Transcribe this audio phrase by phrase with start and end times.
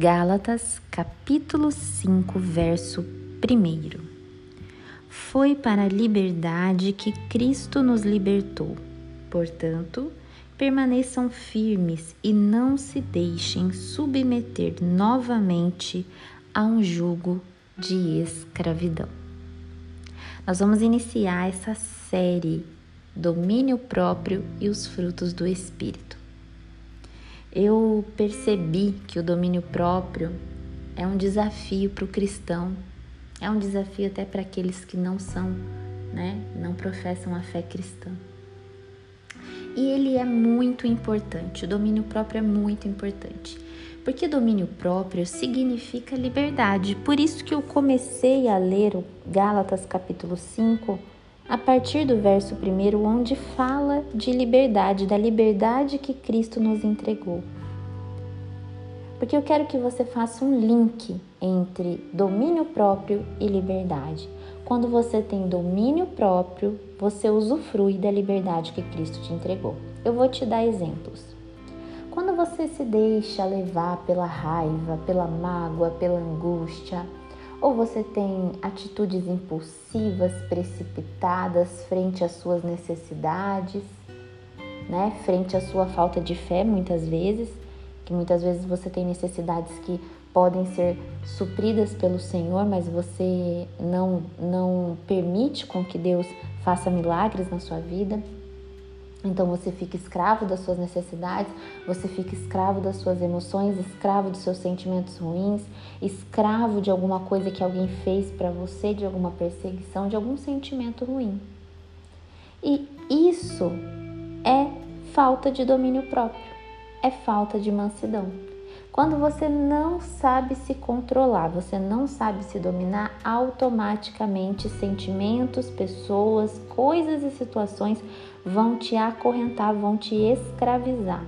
[0.00, 4.00] Gálatas, capítulo 5, verso 1.
[5.10, 8.78] Foi para a liberdade que Cristo nos libertou.
[9.28, 10.10] Portanto,
[10.56, 16.06] permaneçam firmes e não se deixem submeter novamente
[16.54, 17.42] a um jugo
[17.76, 19.08] de escravidão.
[20.46, 22.64] Nós vamos iniciar essa série
[23.14, 26.19] Domínio próprio e os frutos do Espírito
[27.52, 30.30] eu percebi que o domínio próprio
[30.94, 32.76] é um desafio para o cristão,
[33.40, 35.50] é um desafio até para aqueles que não são,
[36.12, 38.10] né, não professam a fé cristã.
[39.76, 43.58] E ele é muito importante, o domínio próprio é muito importante.
[44.04, 46.94] Porque domínio próprio significa liberdade.
[46.94, 50.98] Por isso que eu comecei a ler o Gálatas capítulo 5
[51.50, 57.42] a partir do verso 1, onde fala de liberdade, da liberdade que Cristo nos entregou.
[59.18, 64.28] Porque eu quero que você faça um link entre domínio próprio e liberdade.
[64.64, 69.74] Quando você tem domínio próprio, você usufrui da liberdade que Cristo te entregou.
[70.04, 71.20] Eu vou te dar exemplos.
[72.12, 77.04] Quando você se deixa levar pela raiva, pela mágoa, pela angústia,
[77.60, 83.82] ou você tem atitudes impulsivas, precipitadas frente às suas necessidades,
[84.88, 85.16] né?
[85.24, 87.48] Frente à sua falta de fé, muitas vezes,
[88.04, 90.00] que muitas vezes você tem necessidades que
[90.32, 96.26] podem ser supridas pelo Senhor, mas você não não permite com que Deus
[96.64, 98.20] faça milagres na sua vida.
[99.22, 101.52] Então você fica escravo das suas necessidades,
[101.86, 105.62] você fica escravo das suas emoções, escravo dos seus sentimentos ruins,
[106.00, 111.04] escravo de alguma coisa que alguém fez para você, de alguma perseguição, de algum sentimento
[111.04, 111.38] ruim.
[112.62, 113.70] E isso
[114.42, 114.70] é
[115.12, 116.42] falta de domínio próprio,
[117.02, 118.49] é falta de mansidão.
[119.00, 127.22] Quando você não sabe se controlar, você não sabe se dominar, automaticamente sentimentos, pessoas, coisas
[127.22, 127.98] e situações
[128.44, 131.24] vão te acorrentar, vão te escravizar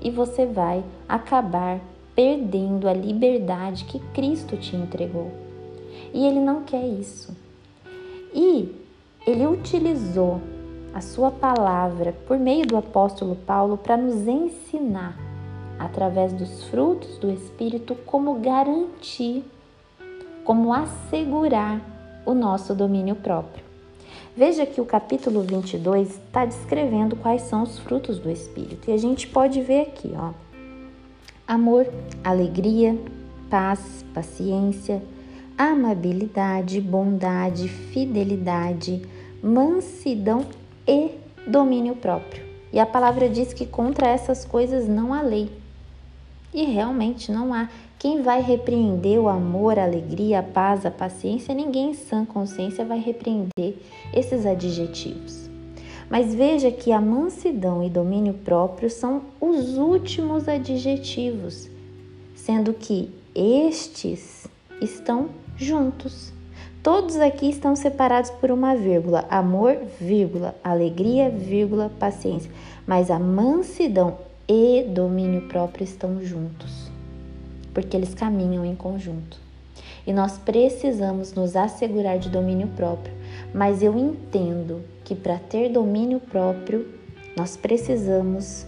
[0.00, 1.80] e você vai acabar
[2.14, 5.32] perdendo a liberdade que Cristo te entregou.
[6.14, 7.36] E Ele não quer isso.
[8.32, 8.72] E
[9.26, 10.40] Ele utilizou
[10.94, 15.25] a Sua palavra por meio do apóstolo Paulo para nos ensinar,
[15.78, 19.44] através dos frutos do Espírito, como garantir,
[20.44, 21.80] como assegurar
[22.24, 23.64] o nosso domínio próprio.
[24.36, 28.90] Veja que o capítulo 22 está descrevendo quais são os frutos do Espírito.
[28.90, 30.32] E a gente pode ver aqui, ó.
[31.48, 31.86] Amor,
[32.22, 32.98] alegria,
[33.48, 35.02] paz, paciência,
[35.56, 39.02] amabilidade, bondade, fidelidade,
[39.42, 40.44] mansidão
[40.86, 41.12] e
[41.46, 42.44] domínio próprio.
[42.72, 45.50] E a palavra diz que contra essas coisas não há lei.
[46.56, 47.68] E realmente não há.
[47.98, 51.54] Quem vai repreender o amor, a alegria, a paz, a paciência?
[51.54, 53.76] Ninguém em sã consciência vai repreender
[54.10, 55.50] esses adjetivos.
[56.08, 61.68] Mas veja que a mansidão e domínio próprio são os últimos adjetivos,
[62.34, 64.46] sendo que estes
[64.80, 65.28] estão
[65.58, 66.32] juntos.
[66.82, 72.50] Todos aqui estão separados por uma vírgula: amor, vírgula, alegria, vírgula, paciência.
[72.86, 74.16] Mas a mansidão
[74.48, 76.86] e domínio próprio estão juntos
[77.76, 79.38] porque eles caminham em conjunto.
[80.06, 83.12] E nós precisamos nos assegurar de domínio próprio,
[83.52, 86.88] mas eu entendo que para ter domínio próprio,
[87.36, 88.66] nós precisamos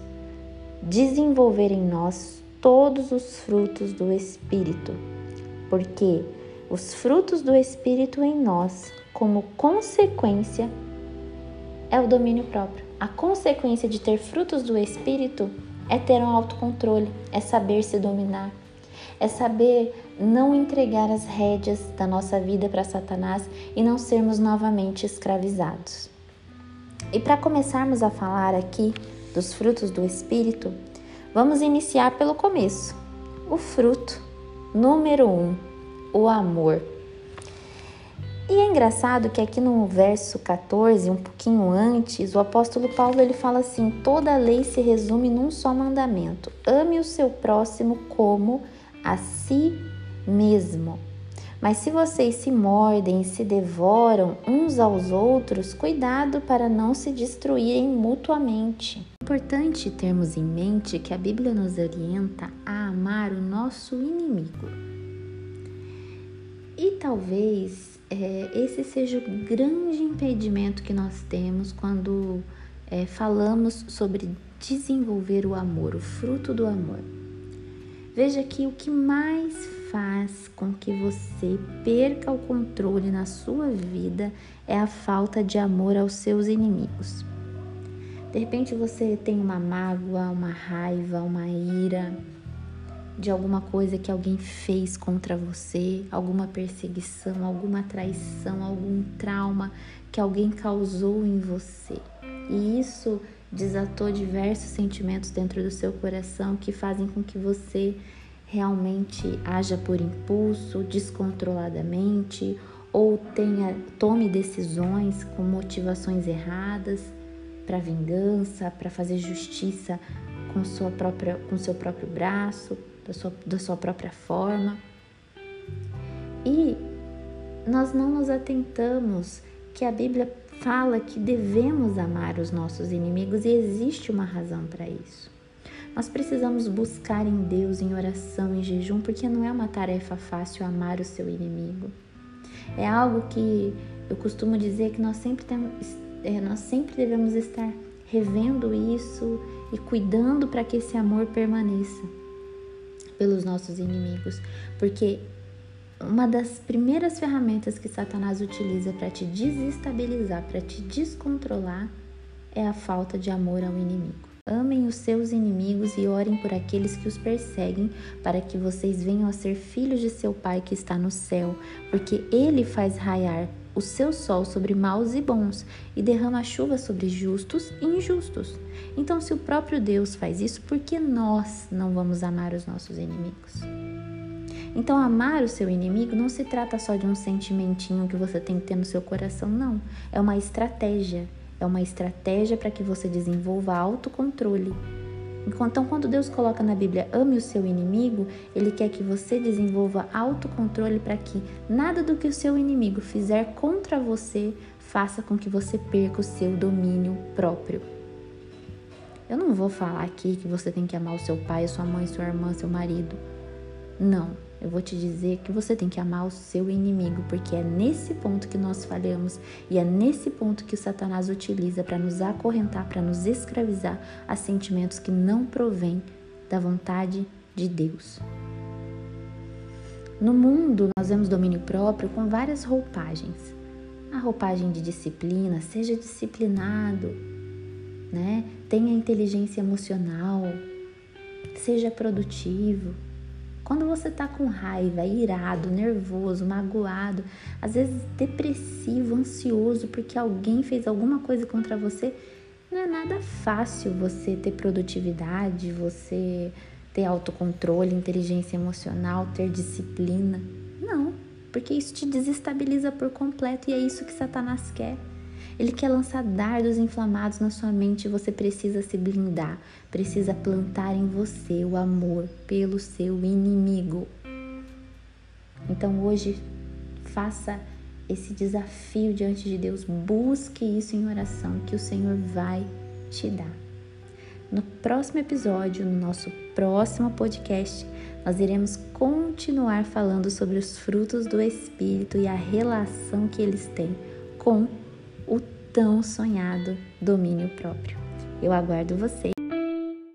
[0.83, 4.93] desenvolver em nós todos os frutos do Espírito,
[5.71, 6.23] porque
[6.69, 10.69] os frutos do Espírito em nós, como consequência,
[11.91, 12.85] é o domínio próprio.
[13.01, 15.49] A consequência de ter frutos do Espírito
[15.89, 18.51] é ter um autocontrole, é saber se dominar,
[19.21, 25.07] é saber não entregar as rédeas da nossa vida para Satanás e não sermos novamente
[25.07, 26.11] escravizados.
[27.13, 28.93] E para começarmos a falar aqui
[29.35, 30.73] dos frutos do Espírito,
[31.33, 32.95] vamos iniciar pelo começo.
[33.51, 34.21] O fruto
[34.75, 35.57] número um,
[36.13, 36.83] o amor.
[38.51, 43.35] E é engraçado que aqui no verso 14, um pouquinho antes, o apóstolo Paulo ele
[43.35, 48.63] fala assim: toda a lei se resume num só mandamento: ame o seu próximo como
[49.05, 49.79] a si
[50.27, 50.99] mesmo.
[51.61, 57.11] Mas se vocês se mordem e se devoram uns aos outros, cuidado para não se
[57.11, 59.07] destruírem mutuamente.
[59.21, 64.98] É importante termos em mente que a Bíblia nos orienta a amar o nosso inimigo.
[66.79, 72.41] E talvez é, esse seja o grande impedimento que nós temos quando
[72.89, 74.31] é, falamos sobre
[74.61, 77.01] desenvolver o amor, o fruto do amor.
[78.15, 79.55] Veja que o que mais
[79.91, 84.33] faz com que você perca o controle na sua vida
[84.65, 87.25] é a falta de amor aos seus inimigos.
[88.33, 92.17] De repente você tem uma mágoa, uma raiva, uma ira
[93.19, 99.73] de alguma coisa que alguém fez contra você, alguma perseguição, alguma traição, algum trauma
[100.13, 101.97] que alguém causou em você.
[102.49, 103.21] E isso
[103.51, 107.97] desatou diversos sentimentos dentro do seu coração que fazem com que você
[108.47, 112.57] realmente haja por impulso, descontroladamente
[112.93, 117.03] ou tenha tome decisões com motivações erradas
[117.67, 120.01] para vingança, para fazer justiça
[120.53, 124.77] com sua própria com seu próprio braço, da sua, da sua própria forma.
[126.45, 126.77] E
[127.67, 129.43] nós não nos atentamos
[129.75, 134.87] que a Bíblia fala que devemos amar os nossos inimigos e existe uma razão para
[134.87, 135.31] isso.
[135.97, 140.67] Nós precisamos buscar em Deus em oração e jejum, porque não é uma tarefa fácil
[140.67, 141.91] amar o seu inimigo.
[142.77, 143.75] É algo que
[144.11, 147.73] eu costumo dizer que nós sempre, temos, é, nós sempre devemos estar
[148.07, 149.41] revendo isso
[149.73, 152.03] e cuidando para que esse amor permaneça
[153.19, 154.41] pelos nossos inimigos,
[154.79, 155.21] porque
[156.01, 161.89] uma das primeiras ferramentas que Satanás utiliza para te desestabilizar, para te descontrolar,
[162.55, 164.29] é a falta de amor ao inimigo.
[164.47, 167.91] Amem os seus inimigos e orem por aqueles que os perseguem,
[168.23, 171.55] para que vocês venham a ser filhos de seu Pai que está no céu,
[171.91, 173.49] porque ele faz raiar
[173.79, 175.65] o seu sol sobre maus e bons
[175.95, 178.59] e derrama chuva sobre justos e injustos.
[178.97, 182.99] Então, se o próprio Deus faz isso, por que nós não vamos amar os nossos
[182.99, 183.55] inimigos?
[184.75, 188.59] Então, amar o seu inimigo não se trata só de um sentimentinho que você tem
[188.59, 189.81] que ter no seu coração, não.
[190.11, 191.29] É uma estratégia.
[191.61, 194.75] É uma estratégia para que você desenvolva autocontrole.
[195.47, 200.09] Então, quando Deus coloca na Bíblia ame o seu inimigo, Ele quer que você desenvolva
[200.13, 205.49] autocontrole para que nada do que o seu inimigo fizer contra você faça com que
[205.49, 207.83] você perca o seu domínio próprio.
[209.29, 212.07] Eu não vou falar aqui que você tem que amar o seu pai, sua mãe,
[212.07, 213.15] sua irmã, seu marido.
[214.01, 214.48] Não.
[214.61, 218.13] Eu vou te dizer que você tem que amar o seu inimigo, porque é nesse
[218.15, 219.39] ponto que nós falhamos
[219.71, 224.35] e é nesse ponto que o Satanás utiliza para nos acorrentar, para nos escravizar a
[224.35, 226.03] sentimentos que não provêm
[226.51, 227.25] da vontade
[227.55, 228.19] de Deus.
[230.21, 233.55] No mundo, nós vemos domínio próprio com várias roupagens.
[234.13, 237.09] A roupagem de disciplina, seja disciplinado,
[238.13, 238.45] né?
[238.69, 240.43] Tenha inteligência emocional,
[241.55, 242.95] seja produtivo,
[243.69, 247.23] quando você tá com raiva, irado, nervoso, magoado,
[247.61, 252.15] às vezes depressivo, ansioso porque alguém fez alguma coisa contra você,
[252.73, 256.51] não é nada fácil você ter produtividade, você
[256.95, 260.41] ter autocontrole, inteligência emocional, ter disciplina.
[260.81, 261.13] Não,
[261.53, 264.97] porque isso te desestabiliza por completo e é isso que Satanás quer.
[265.59, 269.59] Ele quer lançar dardos inflamados na sua mente e você precisa se blindar,
[269.91, 274.07] precisa plantar em você o amor pelo seu inimigo.
[275.69, 276.41] Então hoje
[277.07, 277.59] faça
[278.09, 282.65] esse desafio diante de Deus, busque isso em oração que o Senhor vai
[283.11, 283.51] te dar.
[284.51, 287.87] No próximo episódio, no nosso próximo podcast,
[288.25, 293.95] nós iremos continuar falando sobre os frutos do Espírito e a relação que eles têm
[294.39, 294.67] com
[295.79, 297.97] tão sonhado domínio próprio.
[298.43, 299.38] Eu aguardo vocês.